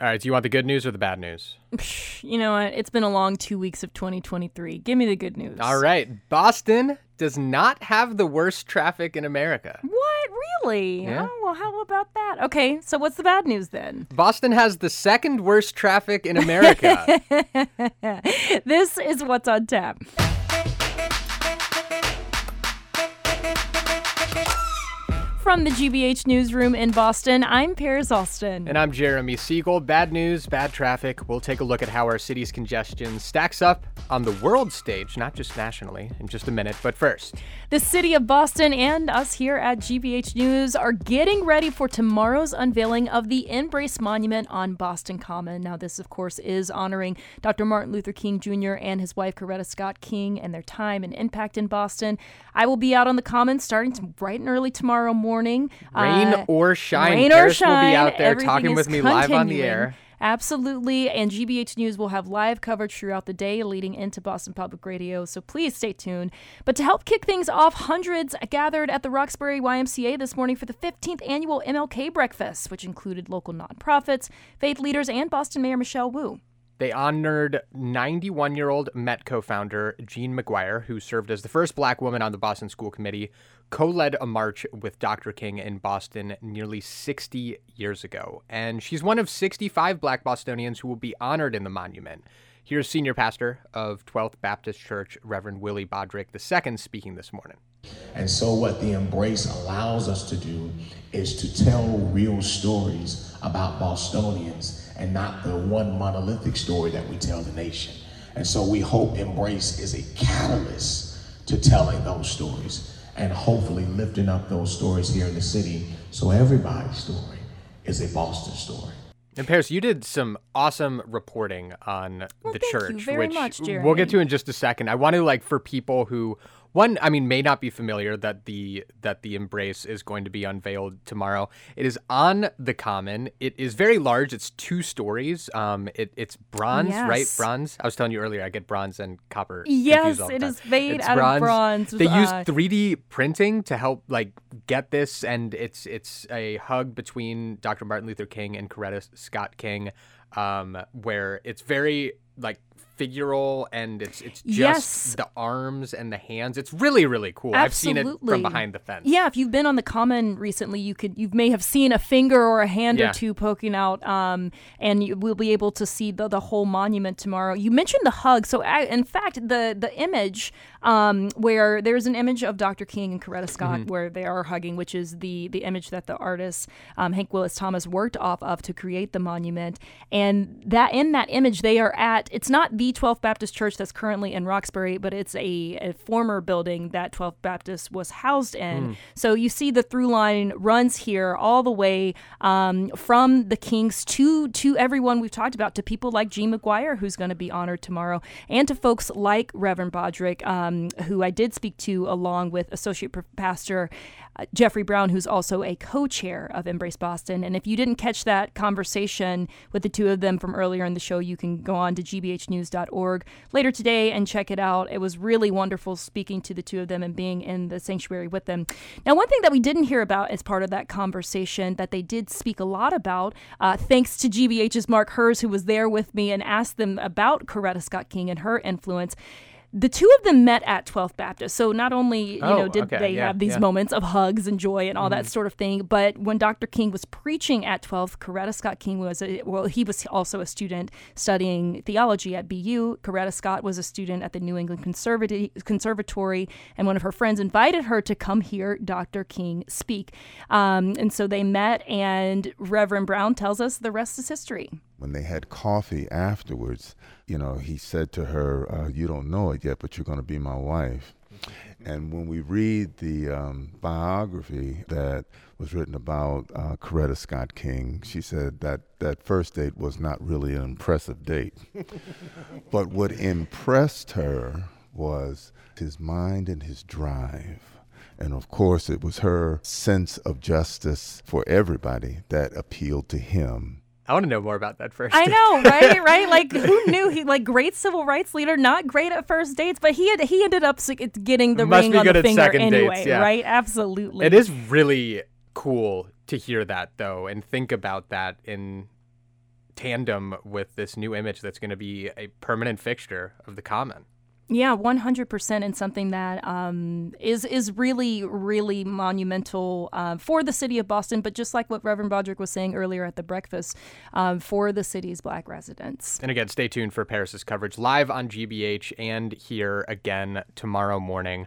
[0.00, 1.56] All right, do you want the good news or the bad news?
[2.20, 2.72] You know what?
[2.74, 4.78] It's been a long two weeks of 2023.
[4.78, 5.60] Give me the good news.
[5.60, 9.78] All right, Boston does not have the worst traffic in America.
[9.82, 10.30] What?
[10.64, 11.04] Really?
[11.04, 11.28] Yeah.
[11.30, 12.38] Oh, well, how about that?
[12.42, 14.08] Okay, so what's the bad news then?
[14.14, 17.20] Boston has the second worst traffic in America.
[18.64, 20.02] this is what's on tap.
[25.48, 28.68] From the GBH newsroom in Boston, I'm Paris Alston.
[28.68, 29.80] and I'm Jeremy Siegel.
[29.80, 31.26] Bad news, bad traffic.
[31.26, 35.16] We'll take a look at how our city's congestion stacks up on the world stage,
[35.16, 36.76] not just nationally, in just a minute.
[36.82, 37.36] But first,
[37.70, 42.52] The city of Boston and us here at GBH News are getting ready for tomorrow's
[42.52, 45.62] unveiling of the Embrace Monument on Boston Common.
[45.62, 47.64] Now, this, of course, is honoring Dr.
[47.64, 48.74] Martin Luther King Jr.
[48.74, 52.18] and his wife, Coretta Scott King, and their time and impact in Boston.
[52.54, 55.37] I will be out on the Common starting to bright and early tomorrow morning.
[55.94, 59.00] Rain Uh, or shine, rain Paris or shine, will be out there talking with me
[59.00, 59.94] live on the air.
[60.20, 61.08] Absolutely.
[61.08, 65.24] And GBH News will have live coverage throughout the day leading into Boston Public Radio.
[65.24, 66.32] So please stay tuned.
[66.64, 70.66] But to help kick things off, hundreds gathered at the Roxbury YMCA this morning for
[70.66, 76.10] the 15th annual MLK Breakfast, which included local nonprofits, faith leaders, and Boston Mayor Michelle
[76.10, 76.40] Wu.
[76.78, 82.00] They honored 91 year old METCO founder Jean McGuire, who served as the first black
[82.00, 83.32] woman on the Boston School Committee,
[83.70, 85.32] co led a march with Dr.
[85.32, 88.42] King in Boston nearly 60 years ago.
[88.48, 92.22] And she's one of 65 black Bostonians who will be honored in the monument.
[92.62, 97.56] Here's senior pastor of 12th Baptist Church, Reverend Willie Bodrick II, speaking this morning.
[98.14, 100.70] And so, what the embrace allows us to do
[101.12, 107.16] is to tell real stories about Bostonians and not the one monolithic story that we
[107.16, 107.94] tell the nation.
[108.34, 114.28] And so, we hope Embrace is a catalyst to telling those stories and hopefully lifting
[114.28, 117.38] up those stories here in the city so everybody's story
[117.84, 118.92] is a Boston story.
[119.36, 123.34] And Paris, you did some awesome reporting on Well, the thank you church, very which
[123.34, 124.90] much, we'll get to in just a second.
[124.90, 126.38] I want to like for people who
[126.72, 130.30] one, I mean, may not be familiar that the that the embrace is going to
[130.30, 131.48] be unveiled tomorrow.
[131.76, 133.30] It is on the common.
[133.40, 134.32] It is very large.
[134.32, 135.48] It's two stories.
[135.54, 137.26] Um, it, it's bronze, right?
[137.36, 137.76] Bronze.
[137.80, 139.64] I was telling you earlier, I get bronze and copper.
[139.66, 143.00] Yes, confused all the it is made It's out of bronze They used uh, 3D
[143.08, 144.32] printing to help like
[144.66, 147.84] get this, and it's it's a hug between Dr.
[147.84, 149.90] Martin Luther King and Coretta Scott King,
[150.36, 152.60] um, where it's very like
[152.98, 155.14] figural and it's it's just Yes.
[155.14, 156.58] the arms and the hands.
[156.58, 157.54] It's really really cool.
[157.54, 159.02] I've seen it from behind the fence.
[159.06, 161.98] Yeah, if you've been on the common recently, you could you may have seen a
[161.98, 163.10] finger or a hand Yeah.
[163.10, 166.66] or two poking out, um, and you will be able to see the, the whole
[166.66, 167.54] monument tomorrow.
[167.54, 172.14] You mentioned the hug, so I, in fact, the the image um, where there's an
[172.14, 172.84] image of Dr.
[172.84, 173.88] King and Coretta Scott Mm-hmm.
[173.88, 177.54] where they are hugging, which is the the image that the artist um, Hank Willis
[177.54, 179.78] Thomas worked off of to create the monument,
[180.10, 182.28] and that in that image they are at.
[182.32, 186.40] It's not the 12th Baptist Church that's currently in Roxbury, but it's a, a former
[186.40, 188.96] building that 12th Baptist was housed in.
[189.14, 194.04] So you see the through line runs here all the way um, from the Kings
[194.06, 197.50] to to everyone we've talked about, to people like Jean McGuire, who's going to be
[197.50, 202.50] honored tomorrow, and to folks like Reverend Bodrick, um, who I did speak to, along
[202.50, 203.90] with Associate Pastor
[204.54, 207.42] Jeffrey Brown, who's also a co-chair of Embrace Boston.
[207.42, 210.94] And if you didn't catch that conversation with the two of them from earlier in
[210.94, 214.90] the show, you can go on to gbhnews.org later today and check it out.
[214.90, 218.28] It was really wonderful speaking to the two of them and being in the sanctuary
[218.28, 218.66] with them.
[219.04, 222.02] Now, one thing that we didn't hear about as part of that conversation that they
[222.02, 226.14] did speak a lot about, uh, thanks to GBH's Mark Herz, who was there with
[226.14, 229.16] me and asked them about Coretta Scott King and her influence.
[229.70, 231.54] The two of them met at 12th Baptist.
[231.54, 233.58] So not only, you Oh, know, did okay, they yeah, have these yeah.
[233.58, 236.66] Moments of hugs and joy and all that sort of thing, but when Dr.
[236.66, 240.46] King was preaching at 12th, Coretta Scott King was a, well, he was also a
[240.46, 242.96] student studying theology at BU.
[243.02, 247.12] Coretta Scott was a student at the New England Conservati- Conservatory, and one of her
[247.12, 249.22] friends invited her to come hear Dr.
[249.22, 250.14] King speak.
[250.48, 254.70] Um, and so they met, and Reverend Brown tells us the rest is history.
[254.98, 256.94] When they had coffee afterwards,
[257.26, 260.18] you know, he said to her, uh, "You don't know it yet, but you're going
[260.18, 261.14] to be my wife."
[261.84, 265.24] And when we read the um, biography that
[265.58, 270.24] was written about uh, Coretta Scott King, she said that that first date was not
[270.24, 271.54] really an impressive date.
[272.70, 277.62] but what impressed her was his mind and his drive.
[278.18, 283.82] And of course, it was her sense of justice for everybody that appealed to him.
[284.08, 285.14] I want to know more about that first.
[285.14, 286.02] I know, right?
[286.02, 286.28] right?
[286.28, 289.92] Like, who knew he like great civil rights leader, not great at first dates, but
[289.92, 290.80] he had he ended up
[291.22, 293.20] getting the Must ring be on good the at finger second dates, yeah.
[293.20, 293.42] right?
[293.44, 294.24] Absolutely.
[294.24, 295.22] It is really
[295.52, 298.88] cool to hear that though, and think about that in
[299.76, 304.06] tandem with this new image that's going to be a permanent fixture of the common.
[304.50, 310.42] Yeah, one hundred percent, and something that um, is is really really monumental uh, for
[310.42, 311.20] the city of Boston.
[311.20, 313.76] But just like what Reverend Bodrick was saying earlier at the breakfast,
[314.14, 316.18] um, for the city's Black residents.
[316.22, 321.46] And again, stay tuned for Paris's coverage live on GBH and here again tomorrow morning.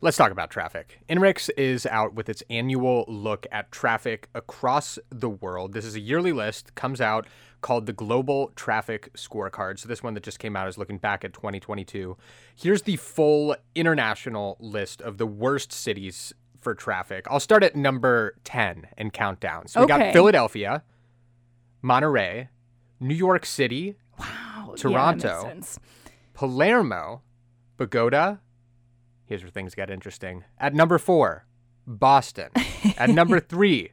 [0.00, 1.00] Let's talk about traffic.
[1.08, 5.72] INRIX is out with its annual look at traffic across the world.
[5.72, 7.26] This is a yearly list, comes out
[7.62, 9.78] called the Global Traffic Scorecard.
[9.78, 12.16] So this one that just came out is looking back at 2022.
[12.54, 17.26] Here's the full international list of the worst cities for traffic.
[17.30, 19.68] I'll start at number 10 and count down.
[19.68, 20.82] So we got Philadelphia,
[21.82, 22.48] Monterrey,
[23.00, 24.26] New York City, Wow,
[24.70, 25.42] yeah, Toronto.
[25.42, 25.78] sense.
[26.34, 27.22] Palermo,
[27.78, 28.38] Bogota.
[29.26, 30.44] Here's where things get interesting.
[30.58, 31.46] At number four,
[31.86, 32.50] Boston.
[32.98, 33.92] At number three,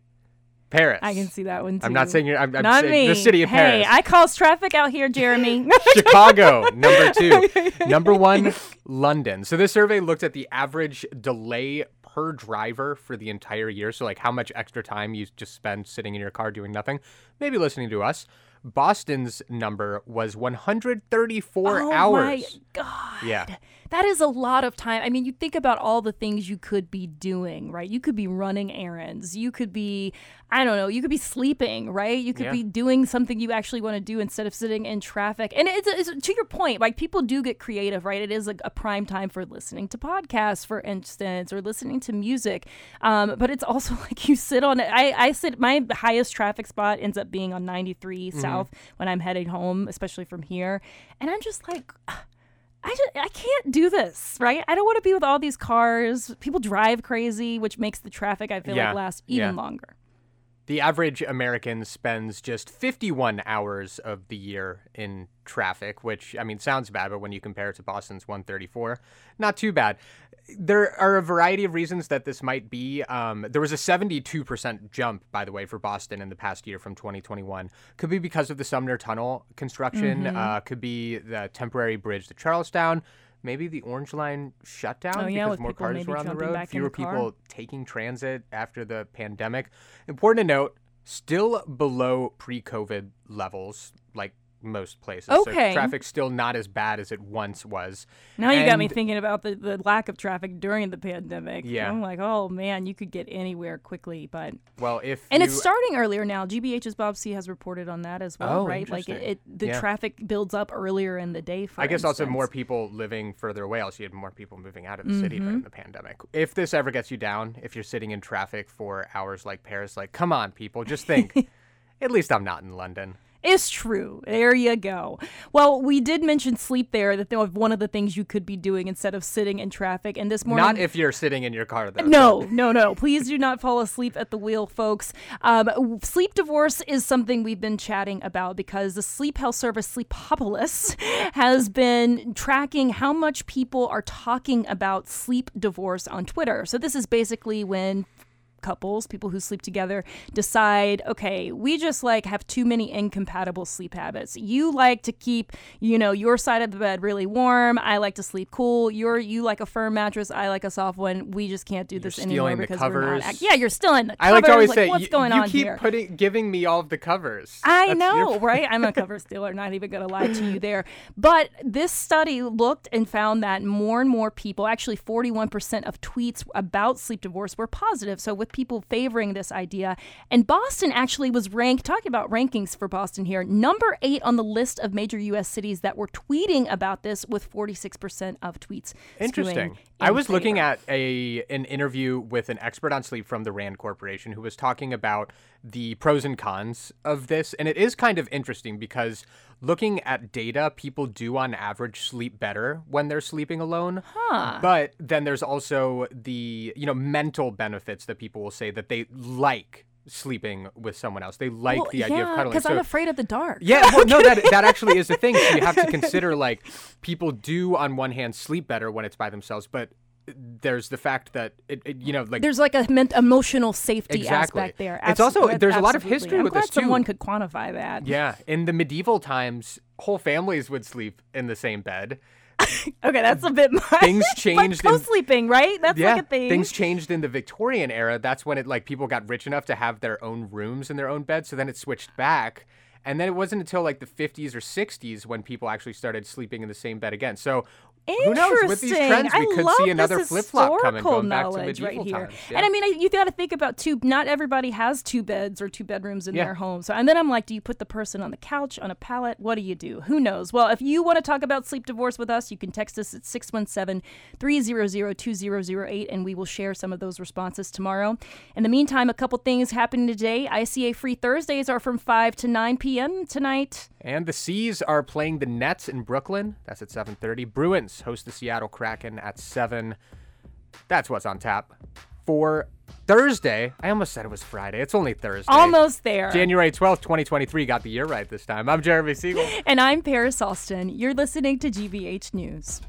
[0.70, 1.00] Paris.
[1.02, 1.86] I can see that one too.
[1.86, 2.38] I'm not saying you're.
[2.38, 3.08] I'm, I'm not saying me.
[3.08, 3.88] the city of hey, Paris.
[3.90, 5.70] I cause traffic out here, Jeremy.
[5.94, 7.50] Chicago, number two.
[7.88, 8.54] Number one,
[8.86, 9.44] London.
[9.44, 13.92] So this survey looked at the average delay per driver for the entire year.
[13.92, 17.00] So like how much extra time you just spend sitting in your car doing nothing,
[17.40, 18.26] maybe listening to us.
[18.64, 22.24] Boston's number was 134 oh hours.
[22.24, 22.44] my
[22.74, 23.24] god.
[23.26, 23.46] Yeah.
[23.90, 25.02] That is a lot of time.
[25.04, 27.90] I mean, you think about all the things you could be doing, right?
[27.90, 29.36] You could be running errands.
[29.36, 30.14] You could be,
[30.50, 32.18] I don't know, you could be sleeping, right?
[32.18, 32.52] You could Yeah.
[32.54, 35.52] be doing something you actually want to do instead of sitting in traffic.
[35.58, 38.22] And it's, it's to your point, like people do get creative, right?
[38.22, 42.14] It is a, a prime time for listening to podcasts, for instance, or listening to
[42.14, 42.68] music.
[43.02, 44.88] Um, but it's also like you sit on it.
[44.90, 48.76] I, I sit, my highest traffic spot ends up being on 93 South Mm-hmm.
[48.98, 50.82] when I'm heading home, especially from here.
[51.20, 54.64] And I'm just like, I just, I can't do this, right?
[54.68, 56.34] I don't want to be with all these cars.
[56.40, 59.62] People drive crazy, which makes the traffic I feel Yeah, like last even yeah.
[59.62, 59.96] longer.
[60.72, 66.60] The average American spends just 51 hours of the year in traffic, which, I mean,
[66.60, 68.98] sounds bad, but when you compare it to Boston's 134,
[69.38, 69.98] not too bad.
[70.58, 73.04] There are a variety of reasons that this might be.
[73.04, 76.80] Um, there was a 72% jump, by the way, for Boston in the past year
[76.80, 77.70] from 2021.
[77.98, 80.38] Could be because of the Sumner Tunnel construction, Mm-hmm.
[80.38, 83.04] uh, could be the temporary bridge to Charlestown.
[83.44, 86.68] Maybe the Orange Line shut down Oh, yeah, because more cars were on the road,
[86.68, 89.70] fewer the people taking transit after the pandemic.
[90.08, 95.30] Important to note, still below pre-COVID levels, like most places.
[95.30, 95.72] Okay.
[95.72, 98.06] So traffic's still not as bad as it once was.
[98.38, 101.66] Now you got me thinking about the, the lack of traffic during the pandemic.
[101.68, 101.90] Yeah.
[101.90, 105.58] I'm like, oh man, you could get anywhere quickly, but Well, if and you, it's
[105.58, 106.46] starting earlier now.
[106.46, 108.90] GBH's Bob Seay has reported on that as well, Oh, right?
[108.90, 109.80] Like it, it the Yeah.
[109.80, 111.66] traffic builds up earlier in the day.
[111.66, 113.82] For I guess also more people living further away.
[113.82, 115.46] Also, you had more people moving out of the city Mm-hmm.
[115.48, 116.18] during the pandemic.
[116.34, 119.96] If this ever gets you down, if you're sitting in traffic for hours like Paris,
[119.98, 121.48] like, come on, people, just think.
[122.02, 123.16] At least I'm not in London.
[123.44, 124.22] It's true.
[124.26, 125.20] There you go.
[125.52, 127.18] Well, we did mention sleep there.
[127.18, 130.18] That was one of the things you could be doing instead of sitting in traffic.
[130.18, 132.04] And this morning, Not if you're sitting in your car, though.
[132.04, 132.94] No, no, no.
[132.94, 135.12] Please do not fall asleep at the wheel, folks.
[135.42, 141.00] Um, sleep divorce is something we've been chatting about because the sleep health service Sleepopolis
[141.34, 146.66] has been tracking how much people are talking about sleep divorce on Twitter.
[146.66, 148.06] So this is basically when
[148.62, 150.04] couples, people who sleep together,
[150.34, 154.36] decide, okay, we just like have too many incompatible sleep habits.
[154.38, 157.78] You like to keep, you know, your side of the bed really warm.
[157.80, 158.92] I like to sleep cool.
[158.92, 160.32] You're you like a firm mattress.
[160.32, 161.32] I like a soft one.
[161.32, 163.22] We just can't do this anymore because we're not.
[163.24, 165.32] Act- yeah, you're still in the I like to always covers, say, what's you, going
[165.32, 165.78] you on keep here?
[165.78, 167.60] putting, giving me all of the covers.
[167.64, 168.68] I That's know, your- right?
[168.70, 170.86] I'm a cover stealer, not even going to lie to you there.
[171.18, 176.44] But this study looked and found that more and more people, actually 41% of tweets
[176.56, 178.20] about sleep divorce were positive.
[178.20, 179.96] So with people favoring this idea.
[180.30, 184.44] And Boston actually was ranked, talking about rankings for Boston here, number eight on the
[184.44, 185.48] list of major U.S.
[185.48, 188.94] cities that were tweeting about this with 46% of tweets.
[189.20, 189.78] Interesting.
[190.02, 193.78] I was looking at a an interview with an expert on sleep from the Rand
[193.78, 195.32] Corporation who was talking about
[195.64, 199.26] the pros and cons of this, and it is kind of interesting because
[199.62, 204.02] looking at data, people do on average sleep better when they're sleeping alone.
[204.06, 204.60] Huh.
[204.62, 209.06] But then there's also the you know mental benefits that people will say that they
[209.12, 211.38] like sleeping with someone else.
[211.38, 212.50] They like Well, the idea of cuddling.
[212.50, 213.60] because So- I'm afraid of the dark.
[213.62, 215.36] yeah, well, no, that that actually is a thing.
[215.36, 216.66] So you have to consider like
[217.02, 219.90] people do on one hand sleep better when it's by themselves, but
[220.36, 224.20] there's the fact that it, it you know like There's like a ment- emotional safety
[224.20, 224.62] Exactly.
[224.62, 225.00] aspect there.
[225.06, 226.82] It's also- Absol- there's a lot of history I'm with glad this, too.
[226.82, 228.06] Someone could quantify that.
[228.08, 232.20] yeah, in the medieval times, whole families would sleep in the same bed.
[233.04, 233.84] Okay, that's a bit much.
[234.00, 235.80] Things Like changed in- co-sleeping, right?
[235.82, 236.50] That's yeah, like a thing.
[236.50, 238.20] things changed in the Victorian era.
[238.20, 241.10] That's when it like people got rich enough to have their own rooms in their
[241.10, 241.50] own beds.
[241.50, 242.66] So then it switched back.
[243.04, 246.62] And then it wasn't until like the 50s or 60s when people actually started sleeping
[246.62, 247.36] in the same bed again.
[247.36, 247.66] So
[248.08, 248.58] who knows?
[248.68, 249.08] With these Interesting.
[249.30, 251.80] trends, we I could love see another this flip flop coming, going back to knowledge
[251.82, 252.28] medieval right here.
[252.28, 252.34] times.
[252.50, 254.00] And I mean, I- you got to think about two.
[254.04, 256.46] Not everybody has two beds or two bedrooms in Yeah.
[256.46, 256.82] their home.
[256.82, 258.96] So, and then I'm like, do you put the person on the couch, on a
[258.96, 259.40] pallet?
[259.40, 260.02] What do you do?
[260.02, 260.52] Who knows?
[260.52, 263.14] Well, if you want to talk about sleep divorce with us, you can text us
[263.14, 263.24] at
[264.40, 268.18] 617-300-2008, and we will share some of those responses tomorrow.
[268.56, 270.48] In the meantime, a couple things happening today.
[270.52, 273.26] ICA Free Thursdays are from 5 to 9 p.m.
[273.26, 273.90] tonight.
[274.04, 276.56] And the C's are playing the Nets in Brooklyn.
[276.66, 277.46] That's at 7:30.
[277.46, 279.96] Bruins host the Seattle Kraken at 7.
[280.88, 281.74] That's what's on tap.
[282.26, 282.68] For
[283.08, 284.82] Thursday, I almost said it was Friday.
[284.82, 285.52] It's only Thursday.
[285.52, 286.32] Almost there.
[286.32, 287.66] January 12th, 2023.
[287.66, 288.70] Got the year right this time.
[288.70, 289.48] I'm Jeremy Siegel.
[289.66, 290.90] And I'm Paris Alston.
[290.90, 292.82] You're listening to GBH News.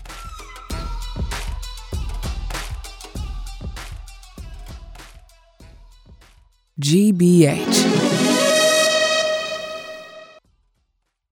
[6.81, 8.12] GBH.